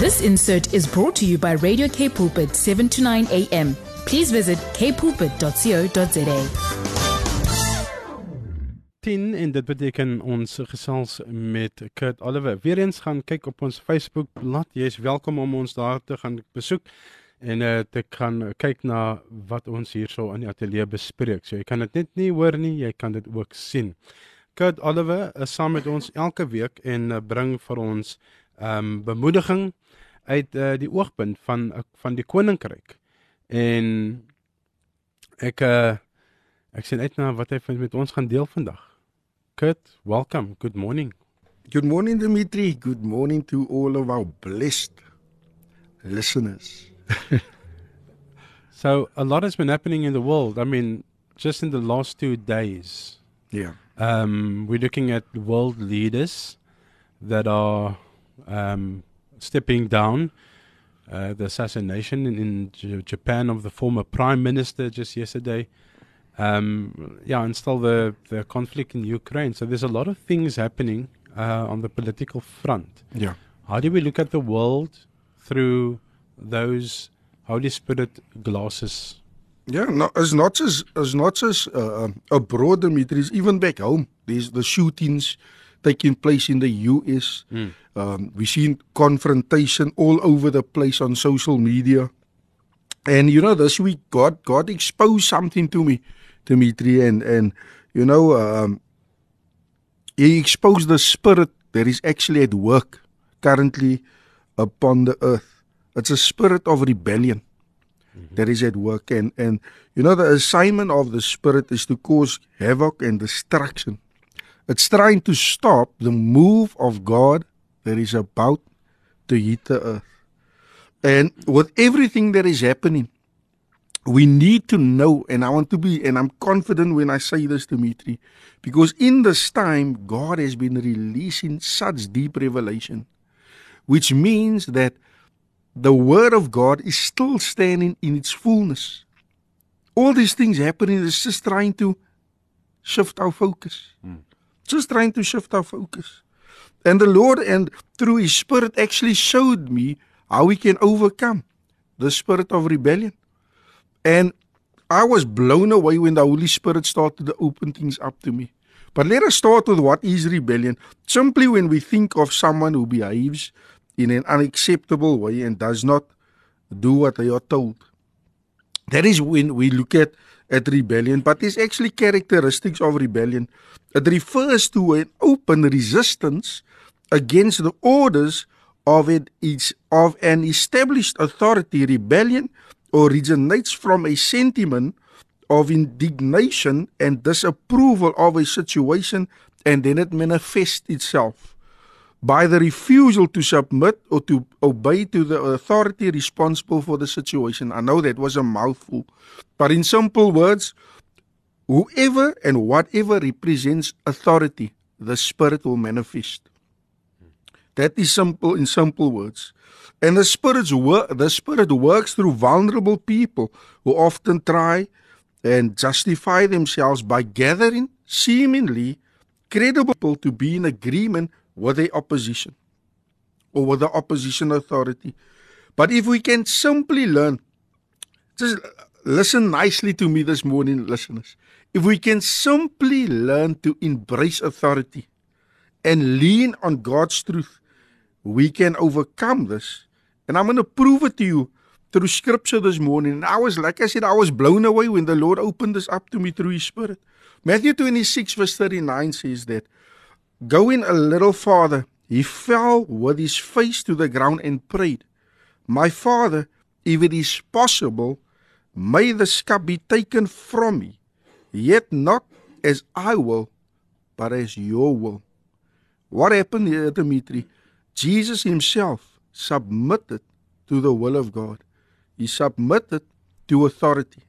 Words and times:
This 0.00 0.20
insert 0.20 0.74
is 0.74 0.86
brought 0.86 1.14
to 1.16 1.24
you 1.24 1.38
by 1.38 1.52
Radio 1.52 1.88
K 1.88 2.08
Pulpit 2.08 2.54
7 2.54 2.88
to 2.90 3.02
9 3.02 3.26
a.m. 3.30 3.76
Please 4.06 4.30
visit 4.30 4.58
kpulpit.co.za. 4.74 6.38
10 9.00 9.34
en 9.34 9.52
dit 9.52 9.64
beteken 9.64 10.20
ons 10.20 10.58
gesels 10.70 11.20
met 11.26 11.82
Kurt 11.94 12.20
Oliver. 12.20 12.58
Weereens 12.62 13.00
gaan 13.00 13.22
kyk 13.24 13.46
op 13.46 13.62
ons 13.62 13.78
Facebook 13.78 14.26
bladsy. 14.34 14.80
Jy 14.80 14.86
is 14.90 14.98
welkom 14.98 15.38
om 15.38 15.54
ons 15.54 15.74
daar 15.74 16.00
te 16.04 16.16
gaan 16.18 16.40
besoek 16.52 16.82
en 17.38 17.60
uh, 17.60 17.80
te 17.90 18.02
kan 18.08 18.52
kyk 18.58 18.82
na 18.82 19.22
wat 19.48 19.68
ons 19.68 19.92
hierso 19.94 20.32
in 20.34 20.40
die 20.42 20.50
ateljee 20.50 20.86
bespreek. 20.90 21.44
So 21.46 21.56
jy 21.56 21.64
kan 21.68 21.84
dit 21.84 21.94
net 21.94 22.10
nie 22.18 22.32
hoor 22.32 22.58
nie, 22.58 22.80
jy 22.82 22.92
kan 22.98 23.14
dit 23.14 23.28
ook 23.30 23.54
sien. 23.54 23.94
Kurt 24.56 24.80
Oliver 24.80 25.32
is 25.36 25.52
saam 25.52 25.74
met 25.76 25.86
ons 25.86 26.08
elke 26.16 26.46
week 26.48 26.80
en 26.80 27.10
uh, 27.12 27.20
bring 27.20 27.56
vir 27.60 27.80
ons 27.82 28.16
ehm 28.56 28.78
um, 28.78 29.02
bemoediging 29.04 29.66
uit 30.32 30.56
uh, 30.56 30.70
die 30.80 30.88
oogpunt 30.88 31.36
van 31.44 31.68
uh, 31.76 31.84
van 32.00 32.16
die 32.16 32.24
koninkryk. 32.24 32.96
En 33.52 33.86
ek 35.44 35.60
uh, 35.60 35.98
ek 36.72 36.88
sien 36.88 37.04
uit 37.04 37.20
na 37.20 37.34
wat 37.36 37.52
hy 37.52 37.60
met 37.76 37.94
ons 37.94 38.16
gaan 38.16 38.32
deel 38.32 38.48
vandag. 38.54 38.80
Kurt, 39.60 39.98
welcome. 40.04 40.56
Good 40.58 40.74
morning. 40.74 41.12
Good 41.68 41.84
morning 41.84 42.18
Dimitri. 42.20 42.72
Good 42.80 43.04
morning 43.04 43.44
to 43.52 43.66
all 43.68 44.00
of 44.00 44.08
our 44.08 44.24
blessed 44.40 45.04
listeners. 46.02 46.88
so 48.70 49.10
a 49.16 49.24
lot 49.24 49.42
has 49.42 49.56
been 49.56 49.68
happening 49.68 50.04
in 50.04 50.14
the 50.14 50.24
world. 50.24 50.58
I 50.58 50.64
mean, 50.64 51.04
just 51.36 51.62
in 51.62 51.70
the 51.70 51.80
last 51.80 52.18
2 52.18 52.36
days. 52.36 53.18
Yeah. 53.50 53.76
Um, 53.98 54.66
we're 54.68 54.78
looking 54.78 55.10
at 55.10 55.24
world 55.34 55.80
leaders 55.80 56.58
that 57.20 57.46
are 57.46 57.96
um, 58.46 59.02
stepping 59.38 59.88
down. 59.88 60.30
Uh, 61.10 61.32
the 61.34 61.44
assassination 61.44 62.26
in, 62.26 62.36
in 62.36 62.70
J- 62.72 63.00
Japan 63.00 63.48
of 63.48 63.62
the 63.62 63.70
former 63.70 64.02
prime 64.02 64.42
minister 64.42 64.90
just 64.90 65.16
yesterday. 65.16 65.68
Um, 66.36 67.20
yeah, 67.24 67.42
and 67.42 67.54
still 67.54 67.78
the, 67.78 68.16
the 68.28 68.42
conflict 68.42 68.94
in 68.94 69.04
Ukraine. 69.04 69.54
So 69.54 69.64
there's 69.64 69.84
a 69.84 69.88
lot 69.88 70.08
of 70.08 70.18
things 70.18 70.56
happening 70.56 71.08
uh, 71.36 71.66
on 71.68 71.82
the 71.82 71.88
political 71.88 72.40
front. 72.40 73.04
Yeah. 73.14 73.34
How 73.68 73.78
do 73.78 73.90
we 73.90 74.00
look 74.00 74.18
at 74.18 74.32
the 74.32 74.40
world 74.40 75.06
through 75.38 76.00
those 76.36 77.10
Holy 77.44 77.68
Spirit 77.68 78.18
glasses? 78.42 79.20
Yeah, 79.66 79.86
no, 79.90 80.10
it's 80.14 80.32
not 80.32 80.54
just 80.54 80.84
it's 80.94 81.14
not 81.14 81.34
just 81.34 81.66
uh, 81.74 82.08
abroad, 82.30 82.82
Dimitri. 82.82 83.18
It's 83.18 83.32
even 83.32 83.58
back 83.58 83.78
home. 83.78 84.06
There's 84.26 84.52
the 84.52 84.62
shootings 84.62 85.36
taking 85.82 86.14
place 86.14 86.48
in 86.48 86.60
the 86.60 86.68
U.S. 86.68 87.44
Mm. 87.50 87.74
Um, 87.96 88.32
we've 88.34 88.48
seen 88.48 88.78
confrontation 88.94 89.90
all 89.96 90.20
over 90.22 90.50
the 90.50 90.62
place 90.62 91.00
on 91.00 91.16
social 91.16 91.58
media. 91.58 92.10
And 93.08 93.28
you 93.28 93.42
know, 93.42 93.54
this 93.54 93.80
week 93.80 93.98
God 94.10 94.38
God 94.44 94.70
exposed 94.70 95.26
something 95.26 95.66
to 95.68 95.82
me, 95.82 96.00
Dimitri, 96.44 97.02
and 97.02 97.22
and 97.22 97.52
you 97.92 98.04
know, 98.06 98.38
um, 98.38 98.80
He 100.16 100.38
exposed 100.38 100.86
the 100.86 100.98
spirit 100.98 101.50
that 101.72 101.88
is 101.88 102.00
actually 102.04 102.44
at 102.44 102.54
work 102.54 103.02
currently 103.42 104.02
upon 104.56 105.06
the 105.06 105.18
earth. 105.22 105.62
It's 105.96 106.10
a 106.10 106.16
spirit 106.16 106.68
of 106.68 106.82
rebellion 106.82 107.42
mm-hmm. 108.16 108.34
that 108.34 108.48
is 108.48 108.62
at 108.62 108.76
work, 108.76 109.10
and 109.10 109.32
and 109.36 109.60
you 109.94 110.02
know, 110.02 110.14
the 110.14 110.32
assignment 110.32 110.90
of 110.90 111.12
the 111.12 111.20
spirit 111.20 111.72
is 111.72 111.86
to 111.86 111.96
cause 111.96 112.38
havoc 112.58 113.02
and 113.02 113.18
destruction. 113.18 113.98
It's 114.68 114.88
trying 114.88 115.20
to 115.22 115.34
stop 115.34 115.90
the 116.00 116.10
move 116.10 116.76
of 116.78 117.04
God 117.04 117.44
that 117.84 117.98
is 117.98 118.14
about 118.14 118.60
to 119.28 119.36
hit 119.36 119.64
the 119.66 119.80
earth. 119.80 120.02
And 121.02 121.32
with 121.46 121.70
everything 121.78 122.32
that 122.32 122.46
is 122.46 122.60
happening, 122.60 123.08
we 124.06 124.26
need 124.26 124.68
to 124.68 124.78
know, 124.78 125.24
and 125.28 125.44
I 125.44 125.48
want 125.50 125.70
to 125.70 125.78
be, 125.78 126.04
and 126.04 126.18
I'm 126.18 126.30
confident 126.40 126.94
when 126.94 127.10
I 127.10 127.18
say 127.18 127.46
this, 127.46 127.66
to 127.66 127.76
Dimitri, 127.76 128.18
because 128.62 128.92
in 128.98 129.22
this 129.22 129.50
time, 129.50 130.06
God 130.06 130.38
has 130.38 130.56
been 130.56 130.74
releasing 130.74 131.60
such 131.60 132.12
deep 132.12 132.36
revelation, 132.36 133.06
which 133.86 134.12
means 134.12 134.66
that 134.66 134.94
the 135.76 135.92
Word 135.92 136.32
of 136.32 136.50
God 136.50 136.80
is 136.80 136.96
still 136.96 137.38
standing 137.38 137.96
in 138.00 138.16
its 138.16 138.32
fullness. 138.32 139.04
All 139.94 140.14
these 140.14 140.32
things 140.32 140.56
happening 140.56 141.04
is 141.04 141.22
just 141.22 141.44
trying 141.44 141.74
to 141.74 141.96
shift 142.82 143.20
our 143.20 143.30
focus. 143.30 143.92
Mm. 144.04 144.22
Just 144.66 144.88
trying 144.88 145.12
to 145.12 145.22
shift 145.22 145.52
our 145.52 145.62
focus. 145.62 146.22
And 146.84 146.98
the 146.98 147.06
Lord, 147.06 147.38
and 147.40 147.70
through 147.98 148.16
His 148.16 148.34
Spirit, 148.34 148.78
actually 148.78 149.14
showed 149.14 149.68
me 149.68 149.98
how 150.30 150.46
we 150.46 150.56
can 150.56 150.78
overcome 150.80 151.44
the 151.98 152.10
spirit 152.10 152.52
of 152.52 152.66
rebellion. 152.66 153.12
And 154.04 154.32
I 154.90 155.04
was 155.04 155.24
blown 155.24 155.72
away 155.72 155.98
when 155.98 156.14
the 156.14 156.24
Holy 156.24 156.46
Spirit 156.46 156.86
started 156.86 157.26
to 157.26 157.34
open 157.38 157.72
things 157.72 157.98
up 157.98 158.20
to 158.22 158.32
me. 158.32 158.52
But 158.94 159.06
let 159.06 159.22
us 159.22 159.34
start 159.34 159.68
with 159.68 159.80
what 159.80 160.02
is 160.02 160.26
rebellion. 160.26 160.78
Simply 161.06 161.46
when 161.48 161.68
we 161.68 161.80
think 161.80 162.16
of 162.16 162.32
someone 162.32 162.72
who 162.72 162.86
behaves 162.86 163.52
in 163.96 164.10
an 164.10 164.24
unacceptable 164.26 165.18
way 165.18 165.42
and 165.42 165.58
does 165.58 165.84
not 165.84 166.04
do 166.80 166.92
what 166.92 167.16
they 167.16 167.28
are 167.28 167.40
told. 167.40 167.76
That 168.90 169.04
is 169.04 169.20
when 169.20 169.54
we 169.54 169.70
look 169.70 169.94
at, 169.94 170.12
at 170.50 170.68
rebellion, 170.68 171.20
but 171.20 171.40
there's 171.40 171.58
actually 171.58 171.90
characteristics 171.90 172.80
of 172.80 172.94
rebellion. 172.94 173.48
It 173.94 174.06
refers 174.06 174.68
to 174.70 174.94
an 174.94 175.10
open 175.20 175.62
resistance 175.62 176.62
against 177.10 177.62
the 177.62 177.72
orders 177.82 178.46
of 178.86 179.08
it 179.08 179.30
is 179.42 179.74
of 179.90 180.16
an 180.22 180.44
established 180.44 181.16
authority 181.18 181.86
rebellion 181.86 182.48
originates 182.94 183.72
from 183.72 184.06
a 184.06 184.14
sentiment 184.14 184.94
of 185.50 185.70
indignation 185.70 186.88
and 187.00 187.22
disapproval 187.22 188.14
of 188.16 188.36
a 188.36 188.44
situation 188.44 189.28
and 189.64 189.82
then 189.82 189.98
it 189.98 190.12
manifests 190.12 190.88
itself 190.88 191.55
by 192.26 192.48
the 192.48 192.58
refusal 192.58 193.28
to 193.28 193.40
submit 193.40 194.00
or 194.10 194.20
to 194.22 194.44
obey 194.60 195.04
to 195.04 195.22
the 195.22 195.40
authority 195.40 196.10
responsible 196.10 196.82
for 196.82 196.98
the 196.98 197.06
situation. 197.06 197.70
I 197.70 197.80
know 197.80 198.00
that 198.00 198.18
was 198.18 198.36
a 198.36 198.42
mouthful, 198.42 199.06
but 199.56 199.70
in 199.70 199.84
simple 199.84 200.32
words, 200.32 200.74
whoever 201.68 202.34
and 202.42 202.66
whatever 202.66 203.20
represents 203.20 203.94
authority, 204.04 204.72
the 204.98 205.16
Spirit 205.16 205.64
will 205.64 205.76
manifest. 205.76 206.50
That 207.76 207.96
is 207.96 208.10
simple 208.10 208.56
in 208.56 208.66
simple 208.66 209.12
words. 209.12 209.52
And 210.02 210.16
the 210.16 210.24
spirit's 210.24 210.72
work 210.72 211.16
the 211.16 211.30
spirit 211.30 211.70
works 211.70 212.14
through 212.14 212.32
vulnerable 212.32 212.96
people 212.96 213.52
who 213.84 213.92
often 213.96 214.40
try 214.40 214.88
and 215.44 215.76
justify 215.76 216.46
themselves 216.46 217.02
by 217.02 217.22
gathering 217.22 217.88
seemingly 218.04 218.98
credible 219.50 220.16
to 220.16 220.32
be 220.32 220.56
in 220.56 220.64
agreement 220.64 221.30
with 221.56 221.78
the 221.78 221.92
opposition 221.92 222.54
or 223.52 223.64
with 223.64 223.80
the 223.80 223.90
opposition 223.90 224.52
authority. 224.52 225.14
But 225.74 225.90
if 225.90 226.06
we 226.06 226.20
can 226.20 226.46
simply 226.46 227.06
learn, 227.06 227.40
just 228.38 228.58
listen 229.04 229.50
nicely 229.50 229.94
to 229.94 230.08
me 230.08 230.22
this 230.22 230.44
morning, 230.44 230.86
listeners. 230.86 231.36
If 231.74 231.84
we 231.84 231.98
can 231.98 232.20
simply 232.20 233.06
learn 233.06 233.56
to 233.56 233.76
embrace 233.80 234.40
authority 234.40 235.08
and 235.84 236.18
lean 236.18 236.54
on 236.62 236.82
God's 236.82 237.22
truth, 237.22 237.60
we 238.22 238.50
can 238.50 238.76
overcome 238.76 239.46
this. 239.46 239.86
And 240.28 240.36
I'm 240.36 240.46
going 240.46 240.56
to 240.56 240.64
prove 240.64 241.02
it 241.02 241.16
to 241.18 241.24
you 241.24 241.50
through 241.92 242.08
scripture 242.08 242.60
this 242.60 242.78
morning. 242.78 243.12
And 243.12 243.24
I 243.24 243.36
was, 243.36 243.58
like 243.58 243.80
I 243.80 243.86
said, 243.86 244.04
I 244.04 244.12
was 244.12 244.30
blown 244.30 244.64
away 244.64 244.88
when 244.88 245.04
the 245.04 245.14
Lord 245.14 245.38
opened 245.38 245.76
this 245.76 245.88
up 245.88 246.10
to 246.10 246.18
me 246.18 246.30
through 246.30 246.50
His 246.50 246.64
Spirit. 246.64 247.00
Matthew 247.44 247.72
26, 247.74 248.34
verse 248.34 248.56
39 248.56 249.12
says 249.12 249.46
that 249.46 249.66
going 250.46 250.84
a 250.84 250.92
little 250.92 251.32
farther, 251.32 251.86
he 252.08 252.22
fell 252.22 252.84
with 252.84 253.18
his 253.18 253.36
face 253.36 253.82
to 253.84 253.94
the 253.94 254.08
ground 254.08 254.40
and 254.44 254.66
prayed, 254.68 255.04
My 255.66 255.88
Father, 255.88 256.48
if 256.84 257.02
it 257.02 257.12
is 257.12 257.42
possible, 257.52 258.18
may 258.74 259.12
this 259.12 259.42
cup 259.42 259.66
be 259.66 259.78
taken 259.78 260.26
from 260.26 260.78
me, 260.78 260.98
yet 261.52 261.90
not 261.90 262.24
as 262.62 262.84
I 262.94 263.16
will, 263.16 263.50
but 264.16 264.32
as 264.32 264.56
your 264.56 264.96
will. 264.96 265.22
What 266.10 266.32
happened 266.32 266.68
here, 266.68 266.90
Dimitri? 266.90 267.46
Jesus 267.94 268.42
himself 268.42 269.18
submitted 269.32 270.20
to 270.68 270.80
the 270.80 270.94
will 270.94 271.16
of 271.16 271.32
God. 271.32 271.58
He 272.16 272.26
submitted 272.26 273.02
to 273.48 273.66
authority. 273.66 274.22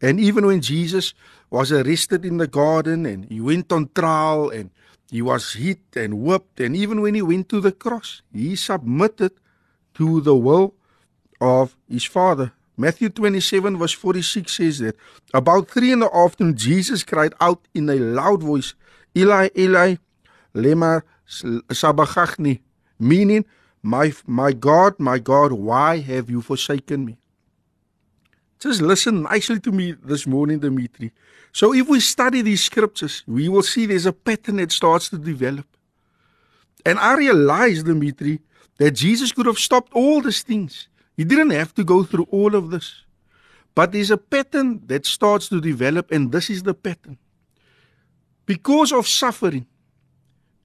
And 0.00 0.18
even 0.20 0.46
when 0.46 0.60
Jesus 0.60 1.14
was 1.50 1.72
arrested 1.72 2.24
in 2.24 2.36
the 2.38 2.46
garden 2.46 3.06
and 3.06 3.24
he 3.26 3.40
went 3.40 3.72
on 3.72 3.88
trial 3.94 4.50
and 4.50 4.70
he 5.10 5.22
was 5.22 5.54
hit 5.54 5.80
and 5.96 6.20
whipped, 6.20 6.60
and 6.60 6.76
even 6.76 7.00
when 7.00 7.14
he 7.14 7.22
went 7.22 7.48
to 7.50 7.60
the 7.60 7.72
cross, 7.72 8.22
he 8.32 8.56
submitted 8.56 9.32
to 9.94 10.20
the 10.20 10.34
will 10.34 10.74
of 11.40 11.76
his 11.88 12.04
Father. 12.04 12.52
Matthew 12.76 13.08
27, 13.08 13.78
verse 13.78 13.92
46 13.92 14.52
says 14.52 14.78
that 14.80 14.96
about 15.32 15.68
three 15.68 15.92
in 15.92 16.00
the 16.00 16.14
afternoon, 16.14 16.56
Jesus 16.56 17.04
cried 17.04 17.32
out 17.40 17.68
in 17.72 17.88
a 17.88 17.94
loud 17.94 18.42
voice, 18.42 18.74
Eli, 19.16 19.48
Eli, 19.56 19.96
lema 20.54 21.02
sabachachni, 21.28 22.60
meaning, 22.98 23.44
my, 23.82 24.12
my 24.26 24.52
God, 24.52 24.98
my 24.98 25.18
God, 25.18 25.52
why 25.52 25.98
have 26.00 26.30
you 26.30 26.40
forsaken 26.40 27.04
me? 27.04 27.18
Just 28.58 28.80
listen 28.80 29.22
nicely 29.22 29.60
to 29.60 29.70
me 29.70 29.92
this 29.92 30.26
morning, 30.26 30.58
Dimitri. 30.58 31.12
So, 31.54 31.72
if 31.72 31.88
we 31.88 32.00
study 32.00 32.42
these 32.42 32.64
scriptures, 32.64 33.22
we 33.28 33.48
will 33.48 33.62
see 33.62 33.86
there's 33.86 34.06
a 34.06 34.12
pattern 34.12 34.56
that 34.56 34.72
starts 34.72 35.08
to 35.10 35.18
develop. 35.18 35.66
And 36.84 36.98
I 36.98 37.16
realized, 37.16 37.86
Dimitri, 37.86 38.40
that 38.78 38.90
Jesus 38.90 39.30
could 39.30 39.46
have 39.46 39.58
stopped 39.58 39.92
all 39.92 40.20
these 40.20 40.42
things. 40.42 40.88
He 41.16 41.22
didn't 41.22 41.50
have 41.50 41.72
to 41.76 41.84
go 41.84 42.02
through 42.02 42.26
all 42.32 42.56
of 42.56 42.70
this. 42.70 43.04
But 43.72 43.92
there's 43.92 44.10
a 44.10 44.16
pattern 44.16 44.82
that 44.86 45.06
starts 45.06 45.48
to 45.50 45.60
develop, 45.60 46.10
and 46.10 46.32
this 46.32 46.50
is 46.50 46.64
the 46.64 46.74
pattern. 46.74 47.18
Because 48.46 48.90
of 48.90 49.06
suffering, 49.06 49.66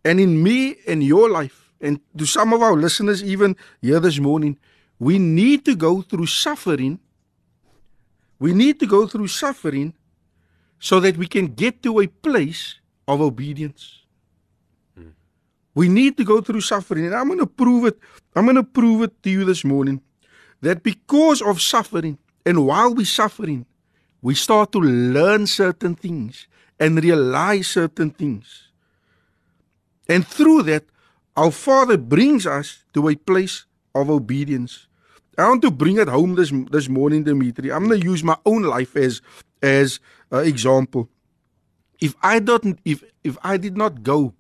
and 0.04 0.20
in 0.20 0.42
me 0.42 0.78
and 0.88 1.04
your 1.04 1.30
life, 1.30 1.72
and 1.80 2.00
to 2.18 2.26
some 2.26 2.52
of 2.52 2.64
our 2.64 2.76
listeners, 2.76 3.24
even 3.24 3.56
here 3.80 4.00
this 4.00 4.20
morning, 4.20 4.58
we 4.98 5.20
need 5.20 5.66
to 5.66 5.76
go 5.76 6.02
through 6.02 6.26
suffering. 6.26 7.00
We 8.40 8.54
need 8.54 8.80
to 8.80 8.88
go 8.88 9.06
through 9.06 9.28
suffering 9.28 9.94
so 10.80 11.00
that 11.02 11.18
we 11.18 11.28
can 11.28 11.48
get 11.48 11.84
to 11.84 12.00
a 12.00 12.08
place 12.08 12.80
of 13.08 13.22
obedience. 13.22 14.04
Hmm. 14.98 15.10
We 15.76 15.90
need 15.90 16.18
to 16.18 16.24
go 16.24 16.42
through 16.42 16.62
suffering. 16.62 17.06
And 17.06 17.16
I'm 17.16 17.28
going 17.28 17.40
to 17.40 17.48
prove 17.48 17.86
it. 17.86 18.00
I'm 18.36 18.46
going 18.46 18.56
to 18.56 18.64
prove 18.64 19.04
it 19.04 19.22
to 19.24 19.30
you 19.30 19.44
this 19.44 19.64
morning 19.64 20.02
that 20.62 20.84
because 20.84 21.42
of 21.42 21.62
suffering, 21.62 22.18
and 22.46 22.66
while 22.66 22.94
we're 22.94 23.06
suffering, 23.06 23.66
we 24.22 24.36
start 24.36 24.72
to 24.72 24.80
learn 24.80 25.48
certain 25.48 25.96
things 25.96 26.48
and 26.80 27.02
realize 27.02 27.68
certain 27.68 28.10
things. 28.10 28.70
And 30.08 30.26
through 30.26 30.64
that, 30.64 30.86
our 31.36 31.52
Father 31.52 31.98
brings 31.98 32.48
us 32.48 32.84
to 32.94 33.08
a 33.10 33.16
place 33.16 33.66
of 33.96 34.10
obedience. 34.10 34.88
I 35.38 35.48
want 35.48 35.62
to 35.62 35.72
bring 35.72 35.98
it 35.98 36.10
home 36.10 36.36
this 36.36 36.52
this 36.72 36.90
morning, 36.90 37.24
Dimitri. 37.24 37.72
I'm 37.72 37.88
going 37.88 38.02
to 38.02 38.06
use 38.06 38.24
my 38.24 38.36
own 38.46 38.64
life 38.64 38.98
as 38.98 39.22
as 39.62 40.00
an 40.32 40.46
example. 40.46 41.10
If 42.00 42.16
I 42.24 42.40
didn't, 42.40 42.80
if 42.86 43.04
if 43.24 43.38
I 43.44 43.58
did 43.58 43.78
not 43.78 44.04
go 44.04 44.34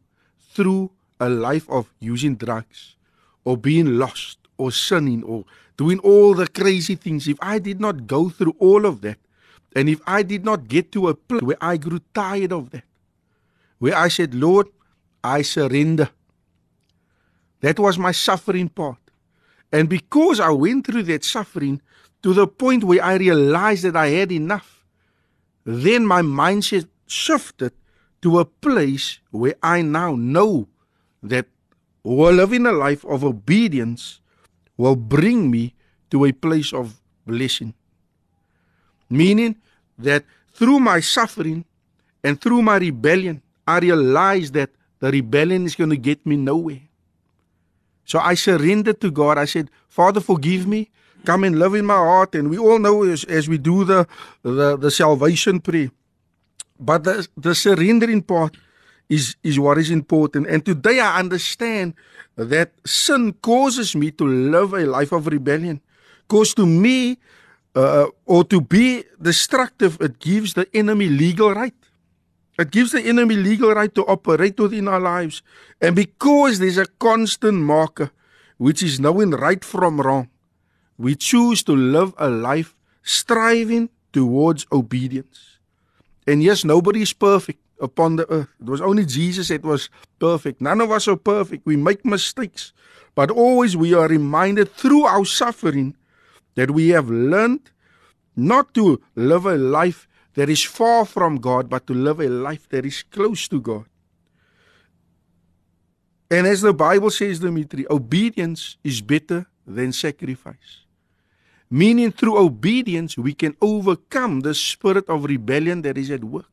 through 0.53 0.91
a 1.19 1.29
life 1.29 1.69
of 1.69 1.91
using 1.99 2.35
drugs 2.35 2.95
or 3.43 3.57
being 3.57 3.97
lost 3.97 4.39
or 4.57 4.71
sinning 4.71 5.23
or 5.23 5.45
doing 5.77 5.99
all 5.99 6.33
the 6.33 6.47
crazy 6.47 6.95
things, 6.95 7.27
if 7.27 7.37
I 7.41 7.59
did 7.59 7.79
not 7.81 8.07
go 8.07 8.29
through 8.29 8.55
all 8.59 8.85
of 8.85 9.01
that, 9.01 9.17
and 9.75 9.89
if 9.89 10.01
I 10.07 10.23
did 10.23 10.45
not 10.45 10.67
get 10.67 10.91
to 10.93 11.09
a 11.09 11.15
place 11.15 11.41
where 11.41 11.57
I 11.61 11.77
grew 11.77 11.99
tired 12.13 12.53
of 12.53 12.71
that, 12.71 12.83
where 13.79 13.95
I 13.95 14.07
said, 14.09 14.33
Lord, 14.33 14.67
I 15.23 15.41
surrender. 15.41 16.09
That 17.61 17.79
was 17.79 17.97
my 17.97 18.11
suffering 18.11 18.69
part. 18.69 18.97
And 19.71 19.89
because 19.89 20.39
I 20.39 20.49
went 20.49 20.85
through 20.87 21.03
that 21.03 21.23
suffering 21.23 21.81
to 22.23 22.33
the 22.33 22.47
point 22.47 22.83
where 22.83 23.03
I 23.03 23.15
realized 23.15 23.83
that 23.83 23.95
I 23.95 24.07
had 24.07 24.31
enough, 24.31 24.78
then 25.69 26.05
my 26.05 26.21
mindset 26.21 26.87
shifted 27.05 27.73
to 28.21 28.39
a 28.39 28.45
place 28.45 29.19
where 29.29 29.55
I 29.61 29.81
now 29.81 30.15
know 30.15 30.67
that 31.21 31.45
living 32.03 32.65
a 32.65 32.71
life 32.71 33.05
of 33.05 33.23
obedience 33.23 34.19
will 34.77 34.95
bring 34.95 35.51
me 35.51 35.75
to 36.09 36.25
a 36.25 36.31
place 36.31 36.73
of 36.73 36.99
blessing. 37.25 37.73
Meaning 39.09 39.57
that 39.97 40.25
through 40.53 40.79
my 40.79 40.99
suffering 41.01 41.65
and 42.23 42.41
through 42.41 42.61
my 42.61 42.77
rebellion, 42.77 43.41
I 43.67 43.79
realized 43.79 44.53
that 44.53 44.71
the 44.99 45.11
rebellion 45.11 45.65
is 45.65 45.75
going 45.75 45.91
to 45.91 45.97
get 45.97 46.25
me 46.25 46.35
nowhere. 46.35 46.81
So 48.05 48.17
I 48.19 48.33
surrendered 48.33 48.99
to 49.01 49.11
God. 49.11 49.37
I 49.37 49.45
said, 49.45 49.69
Father, 49.87 50.19
forgive 50.19 50.65
me. 50.65 50.89
Come 51.25 51.43
and 51.43 51.59
live 51.59 51.73
in 51.73 51.85
my 51.85 51.95
heart. 51.95 52.35
And 52.35 52.49
we 52.49 52.57
all 52.57 52.79
know 52.79 53.03
as, 53.03 53.23
as 53.25 53.47
we 53.49 53.57
do 53.57 53.83
the, 53.83 54.07
the, 54.43 54.77
the 54.77 54.91
salvation 54.91 55.59
prayer. 55.59 55.91
But 56.79 57.03
the, 57.03 57.27
the 57.35 57.53
surrendering 57.53 58.21
part 58.21 58.57
is, 59.09 59.35
is 59.43 59.59
what 59.59 59.77
is 59.77 59.89
important. 59.89 60.47
And 60.47 60.65
today 60.65 60.99
I 60.99 61.19
understand 61.19 61.93
that 62.35 62.71
sin 62.85 63.33
causes 63.41 63.95
me 63.95 64.11
to 64.11 64.25
live 64.25 64.73
a 64.73 64.85
life 64.85 65.11
of 65.11 65.27
rebellion. 65.27 65.81
Because 66.27 66.53
to 66.53 66.65
me, 66.65 67.17
uh, 67.75 68.07
or 68.25 68.43
to 68.45 68.61
be 68.61 69.03
destructive, 69.21 69.97
it 69.99 70.19
gives 70.19 70.53
the 70.53 70.67
enemy 70.73 71.07
legal 71.07 71.53
right. 71.53 71.73
It 72.57 72.71
gives 72.71 72.91
the 72.91 73.01
enemy 73.01 73.35
legal 73.35 73.73
right 73.73 73.93
to 73.95 74.05
operate 74.05 74.59
within 74.59 74.87
our 74.87 74.99
lives. 74.99 75.41
And 75.81 75.95
because 75.95 76.59
there's 76.59 76.77
a 76.77 76.85
constant 76.85 77.57
marker, 77.57 78.11
which 78.57 78.83
is 78.83 78.99
knowing 78.99 79.31
right 79.31 79.63
from 79.63 80.01
wrong, 80.01 80.29
we 80.99 81.15
choose 81.15 81.63
to 81.63 81.71
live 81.71 82.13
a 82.17 82.29
life 82.29 82.75
striving 83.03 83.89
towards 84.11 84.67
obedience. 84.71 85.57
And 86.27 86.43
yes, 86.43 86.65
nobody 86.65 87.01
is 87.01 87.13
perfect 87.13 87.59
upon 87.81 88.17
the 88.17 88.29
earth. 88.29 88.49
It 88.59 88.67
was 88.67 88.81
only 88.81 89.05
Jesus 89.05 89.47
that 89.47 89.63
was 89.63 89.89
perfect. 90.19 90.59
None 90.59 90.81
of 90.81 90.91
us 90.91 91.07
are 91.07 91.15
perfect. 91.15 91.65
We 91.65 91.77
make 91.77 92.03
mistakes. 92.03 92.73
But 93.15 93.31
always 93.31 93.77
we 93.77 93.93
are 93.93 94.07
reminded 94.07 94.73
through 94.73 95.05
our 95.05 95.23
suffering 95.23 95.95
that 96.55 96.71
we 96.71 96.89
have 96.89 97.09
learned 97.09 97.71
not 98.35 98.73
to 98.73 99.01
live 99.15 99.45
a 99.45 99.57
life 99.57 100.05
that 100.35 100.49
is 100.49 100.63
far 100.63 101.05
from 101.05 101.37
God, 101.37 101.69
but 101.69 101.87
to 101.87 101.93
live 101.93 102.19
a 102.19 102.27
life 102.27 102.67
that 102.69 102.85
is 102.85 103.03
close 103.03 103.47
to 103.47 103.61
God. 103.61 103.85
And 106.29 106.45
as 106.45 106.61
the 106.61 106.73
Bible 106.73 107.09
says, 107.09 107.39
Dimitri, 107.39 107.85
obedience 107.89 108.77
is 108.83 109.01
better 109.01 109.47
than 109.65 109.91
sacrifice. 109.93 110.85
Meaning, 111.69 112.11
through 112.11 112.37
obedience, 112.37 113.17
we 113.17 113.33
can 113.33 113.55
overcome 113.61 114.41
the 114.41 114.55
spirit 114.55 115.07
of 115.07 115.25
rebellion 115.25 115.83
that 115.83 115.97
is 115.97 116.09
at 116.09 116.23
work. 116.23 116.49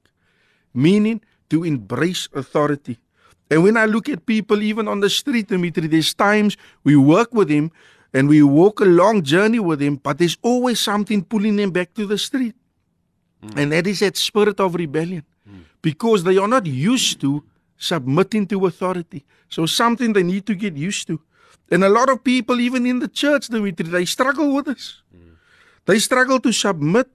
Meaning, 0.75 1.23
to 1.49 1.65
embrace 1.65 2.29
authority. 2.35 2.99
And 3.51 3.63
when 3.63 3.77
I 3.77 3.87
look 3.87 4.09
at 4.09 4.27
people, 4.27 4.61
even 4.63 4.89
on 4.89 5.01
the 5.01 5.09
street, 5.09 5.49
Dimitri, 5.49 5.87
there's 5.87 6.13
times 6.13 6.57
we 6.83 6.97
work 6.97 7.33
with 7.33 7.49
him 7.49 7.71
and 8.13 8.29
we 8.29 8.43
walk 8.43 8.81
a 8.81 8.85
long 8.85 9.23
journey 9.23 9.61
with 9.61 9.81
him, 9.81 9.97
but 9.97 10.19
there's 10.19 10.37
always 10.43 10.81
something 10.81 11.23
pulling 11.23 11.57
them 11.57 11.71
back 11.71 11.95
to 11.95 12.07
the 12.07 12.19
street. 12.19 12.55
Mm. 13.43 13.57
And 13.57 13.73
that 13.73 13.87
is 13.87 14.01
that 14.01 14.17
spirit 14.17 14.59
of 14.59 14.75
rebellion. 14.75 15.23
Mm. 15.49 15.61
Because 15.81 16.25
they 16.25 16.37
are 16.37 16.49
not 16.49 16.67
used 16.67 17.21
to 17.21 17.45
submitting 17.79 18.47
to 18.49 18.67
authority. 18.67 19.25
So 19.49 19.67
something 19.67 20.13
they 20.13 20.23
need 20.23 20.47
to 20.47 20.55
get 20.55 20.75
used 20.75 21.07
to. 21.09 21.21
And 21.71 21.83
a 21.83 21.89
lot 21.89 22.09
of 22.09 22.23
people, 22.23 22.61
even 22.61 22.87
in 22.87 23.01
the 23.01 23.08
church, 23.08 23.49
they 23.49 24.05
struggle 24.05 24.55
with 24.55 24.67
this. 24.67 25.03
They 25.87 25.99
struggle 25.99 26.41
to 26.41 26.53
submit. 26.53 27.08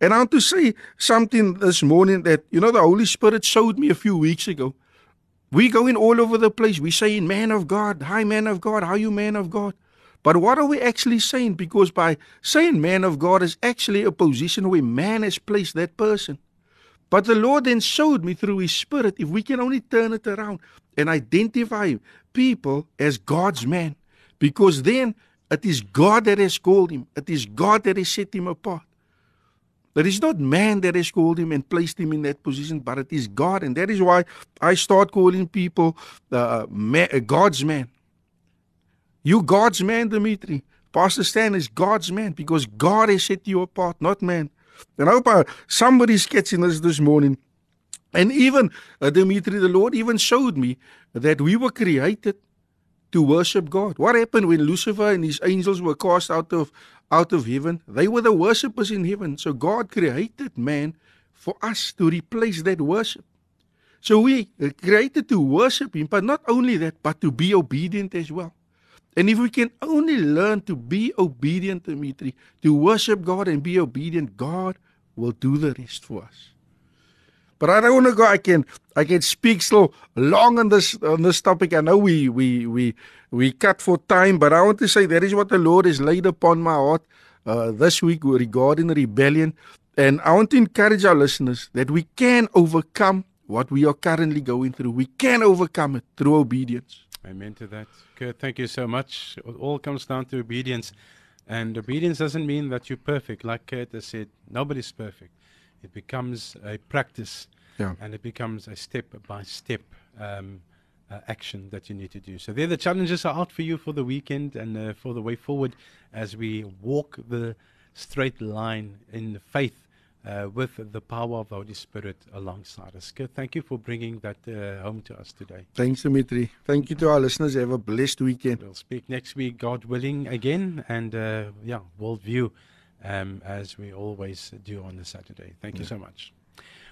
And 0.00 0.12
I 0.12 0.18
want 0.18 0.30
to 0.32 0.40
say 0.40 0.74
something 0.98 1.54
this 1.54 1.82
morning 1.82 2.22
that, 2.24 2.44
you 2.50 2.60
know, 2.60 2.70
the 2.70 2.80
Holy 2.80 3.06
Spirit 3.06 3.44
showed 3.44 3.78
me 3.78 3.90
a 3.90 3.94
few 3.94 4.16
weeks 4.16 4.48
ago. 4.48 4.74
We 5.52 5.68
going 5.68 5.96
all 5.96 6.20
over 6.20 6.36
the 6.36 6.50
place. 6.50 6.80
We 6.80 6.90
saying, 6.90 7.28
man 7.28 7.50
of 7.50 7.68
God, 7.68 8.02
hi, 8.02 8.24
man 8.24 8.46
of 8.46 8.60
God, 8.60 8.82
how 8.82 8.94
you, 8.94 9.10
man 9.10 9.36
of 9.36 9.50
God? 9.50 9.74
But 10.24 10.38
what 10.38 10.58
are 10.58 10.66
we 10.66 10.80
actually 10.80 11.20
saying? 11.20 11.54
Because 11.54 11.90
by 11.90 12.16
saying 12.42 12.80
man 12.80 13.04
of 13.04 13.18
God 13.18 13.42
is 13.42 13.56
actually 13.62 14.02
a 14.02 14.10
position 14.10 14.68
where 14.68 14.82
man 14.82 15.22
has 15.22 15.38
placed 15.38 15.74
that 15.74 15.96
person. 15.96 16.38
But 17.10 17.26
the 17.26 17.34
Lord 17.34 17.64
then 17.64 17.80
showed 17.80 18.24
me 18.24 18.34
through 18.34 18.58
His 18.58 18.74
Spirit 18.74 19.14
if 19.18 19.28
we 19.28 19.42
can 19.42 19.60
only 19.60 19.80
turn 19.80 20.12
it 20.14 20.26
around 20.26 20.60
and 20.96 21.08
identify 21.08 21.94
people 22.34 22.86
as 22.98 23.16
God's 23.16 23.66
man, 23.66 23.96
because 24.38 24.82
then 24.82 25.14
it 25.50 25.64
is 25.64 25.80
God 25.80 26.26
that 26.26 26.38
has 26.38 26.58
called 26.58 26.90
him, 26.90 27.06
it 27.16 27.30
is 27.30 27.46
God 27.46 27.84
that 27.84 27.96
has 27.96 28.10
set 28.10 28.34
him 28.34 28.48
apart. 28.48 28.82
It 29.96 30.06
is 30.06 30.20
not 30.20 30.40
man 30.40 30.80
that 30.80 30.96
has 30.96 31.10
called 31.10 31.38
him 31.38 31.52
and 31.52 31.68
placed 31.68 31.98
him 32.00 32.12
in 32.12 32.22
that 32.22 32.42
position, 32.42 32.80
but 32.80 32.98
it 32.98 33.12
is 33.12 33.28
God. 33.28 33.62
And 33.62 33.76
that 33.76 33.90
is 33.90 34.02
why 34.02 34.24
I 34.60 34.74
start 34.74 35.12
calling 35.12 35.46
people 35.46 35.96
uh, 36.32 36.66
man, 36.68 37.08
God's 37.26 37.64
man. 37.64 37.88
You 39.22 39.40
God's 39.40 39.82
man, 39.82 40.08
Dimitri. 40.08 40.64
Pastor 40.92 41.24
Stan 41.24 41.54
is 41.54 41.68
God's 41.68 42.10
man 42.10 42.32
because 42.32 42.66
God 42.66 43.08
has 43.08 43.24
set 43.24 43.46
you 43.46 43.62
apart, 43.62 43.96
not 44.00 44.20
man. 44.20 44.50
And 44.98 45.08
I 45.08 45.12
hope 45.12 45.28
uh, 45.28 45.44
somebody's 45.66 46.26
catching 46.26 46.60
this 46.60 46.80
this 46.80 47.00
morning. 47.00 47.38
And 48.14 48.30
even, 48.32 48.70
uh, 49.00 49.10
Dimitri, 49.10 49.58
the 49.58 49.68
Lord 49.68 49.94
even 49.94 50.16
showed 50.16 50.56
me 50.56 50.78
that 51.12 51.40
we 51.40 51.56
were 51.56 51.70
created 51.70 52.36
to 53.12 53.22
worship 53.22 53.68
God. 53.68 53.98
What 53.98 54.14
happened 54.14 54.48
when 54.48 54.62
Lucifer 54.62 55.10
and 55.10 55.24
his 55.24 55.40
angels 55.44 55.82
were 55.82 55.94
cast 55.94 56.30
out 56.30 56.52
of 56.52 56.72
out 57.10 57.32
of 57.32 57.46
heaven? 57.46 57.82
They 57.86 58.08
were 58.08 58.22
the 58.22 58.32
worshippers 58.32 58.90
in 58.90 59.04
heaven. 59.04 59.36
So 59.38 59.52
God 59.52 59.90
created 59.90 60.56
man 60.56 60.94
for 61.32 61.56
us 61.60 61.92
to 61.92 62.08
replace 62.08 62.62
that 62.62 62.80
worship. 62.80 63.24
So 64.00 64.20
we 64.20 64.50
created 64.82 65.28
to 65.28 65.40
worship 65.40 65.94
him, 65.96 66.06
but 66.06 66.24
not 66.24 66.42
only 66.48 66.76
that, 66.78 67.02
but 67.02 67.20
to 67.20 67.30
be 67.30 67.54
obedient 67.54 68.14
as 68.14 68.30
well. 68.30 68.54
And 69.16 69.30
if 69.30 69.38
we 69.38 69.48
can 69.48 69.70
only 69.80 70.18
learn 70.18 70.60
to 70.62 70.76
be 70.76 71.12
obedient, 71.18 71.84
Dimitri, 71.84 72.34
to 72.62 72.74
worship 72.74 73.22
God 73.22 73.48
and 73.48 73.62
be 73.62 73.78
obedient, 73.78 74.36
God 74.36 74.76
will 75.16 75.32
do 75.32 75.56
the 75.56 75.74
rest 75.78 76.04
for 76.04 76.24
us. 76.24 76.53
But 77.64 77.70
I 77.70 77.80
don't 77.80 77.94
want 77.94 78.06
to 78.08 78.12
go. 78.12 78.26
I 78.26 78.36
can 78.36 78.66
I 78.94 79.04
can 79.04 79.22
speak 79.22 79.62
so 79.62 79.90
long 80.16 80.58
on 80.58 80.68
this 80.68 80.98
on 81.02 81.22
this 81.22 81.40
topic. 81.40 81.72
I 81.72 81.80
know 81.80 81.96
we 81.96 82.28
we 82.28 82.66
we 82.66 82.94
we 83.30 83.52
cut 83.52 83.80
for 83.80 83.96
time, 84.06 84.38
but 84.38 84.52
I 84.52 84.60
want 84.60 84.78
to 84.80 84.86
say 84.86 85.06
that 85.06 85.24
is 85.24 85.34
what 85.34 85.48
the 85.48 85.56
Lord 85.56 85.86
has 85.86 85.98
laid 85.98 86.26
upon 86.26 86.60
my 86.60 86.74
heart 86.74 87.06
uh, 87.46 87.70
this 87.70 88.02
week 88.02 88.20
regarding 88.22 88.88
rebellion. 88.88 89.54
And 89.96 90.20
I 90.26 90.34
want 90.34 90.50
to 90.50 90.58
encourage 90.58 91.06
our 91.06 91.14
listeners 91.14 91.70
that 91.72 91.90
we 91.90 92.02
can 92.16 92.48
overcome 92.52 93.24
what 93.46 93.70
we 93.70 93.86
are 93.86 93.94
currently 93.94 94.42
going 94.42 94.74
through. 94.74 94.90
We 94.90 95.06
can 95.06 95.42
overcome 95.42 95.96
it 95.96 96.04
through 96.18 96.36
obedience. 96.36 97.04
Amen 97.26 97.54
to 97.54 97.66
that. 97.68 97.86
Kurt, 98.14 98.38
thank 98.38 98.58
you 98.58 98.66
so 98.66 98.86
much. 98.86 99.38
It 99.38 99.56
all 99.58 99.78
comes 99.78 100.04
down 100.04 100.26
to 100.26 100.40
obedience. 100.40 100.92
And 101.48 101.78
obedience 101.78 102.18
doesn't 102.18 102.46
mean 102.46 102.68
that 102.68 102.90
you're 102.90 102.98
perfect. 102.98 103.42
Like 103.42 103.64
Kurt 103.64 103.92
has 103.92 104.04
said, 104.04 104.28
nobody's 104.50 104.92
perfect. 104.92 105.32
It 105.82 105.92
becomes 105.92 106.56
a 106.64 106.78
practice 106.78 107.46
Yeah. 107.78 107.94
and 108.00 108.14
it 108.14 108.22
becomes 108.22 108.68
a 108.68 108.76
step 108.76 109.06
by 109.26 109.42
step 109.42 109.82
um, 110.18 110.60
uh, 111.10 111.20
action 111.28 111.68
that 111.70 111.88
you 111.88 111.94
need 111.94 112.10
to 112.12 112.20
do. 112.20 112.38
So, 112.38 112.52
there 112.52 112.66
the 112.66 112.76
challenges 112.76 113.24
are 113.24 113.34
out 113.34 113.52
for 113.52 113.62
you 113.62 113.76
for 113.76 113.92
the 113.92 114.04
weekend 114.04 114.56
and 114.56 114.76
uh, 114.76 114.92
for 114.94 115.14
the 115.14 115.22
way 115.22 115.36
forward 115.36 115.76
as 116.12 116.36
we 116.36 116.64
walk 116.82 117.18
the 117.28 117.56
straight 117.94 118.40
line 118.40 118.98
in 119.12 119.38
faith 119.38 119.84
uh, 120.26 120.48
with 120.52 120.92
the 120.92 121.00
power 121.00 121.38
of 121.38 121.48
the 121.48 121.56
Holy 121.56 121.74
Spirit 121.74 122.16
alongside 122.32 122.96
us. 122.96 123.12
Thank 123.34 123.54
you 123.54 123.62
for 123.62 123.78
bringing 123.78 124.20
that 124.20 124.36
uh, 124.48 124.82
home 124.82 125.02
to 125.02 125.18
us 125.18 125.32
today. 125.32 125.66
Thanks, 125.74 126.02
Dimitri. 126.02 126.50
Thank 126.64 126.90
you 126.90 126.96
to 126.96 127.08
our 127.10 127.20
listeners. 127.20 127.54
Have 127.54 127.70
a 127.70 127.78
blessed 127.78 128.20
weekend. 128.20 128.62
We'll 128.62 128.74
speak 128.74 129.08
next 129.08 129.36
week, 129.36 129.58
God 129.58 129.84
willing, 129.84 130.26
again, 130.26 130.84
and 130.88 131.14
uh, 131.14 131.44
yeah, 131.64 131.80
we'll 131.98 132.16
view 132.16 132.52
um, 133.04 133.42
as 133.44 133.76
we 133.76 133.92
always 133.92 134.52
do 134.64 134.82
on 134.82 134.96
the 134.96 135.04
Saturday. 135.04 135.52
Thank 135.60 135.78
you 135.78 135.84
so 135.84 135.98
much. 135.98 136.32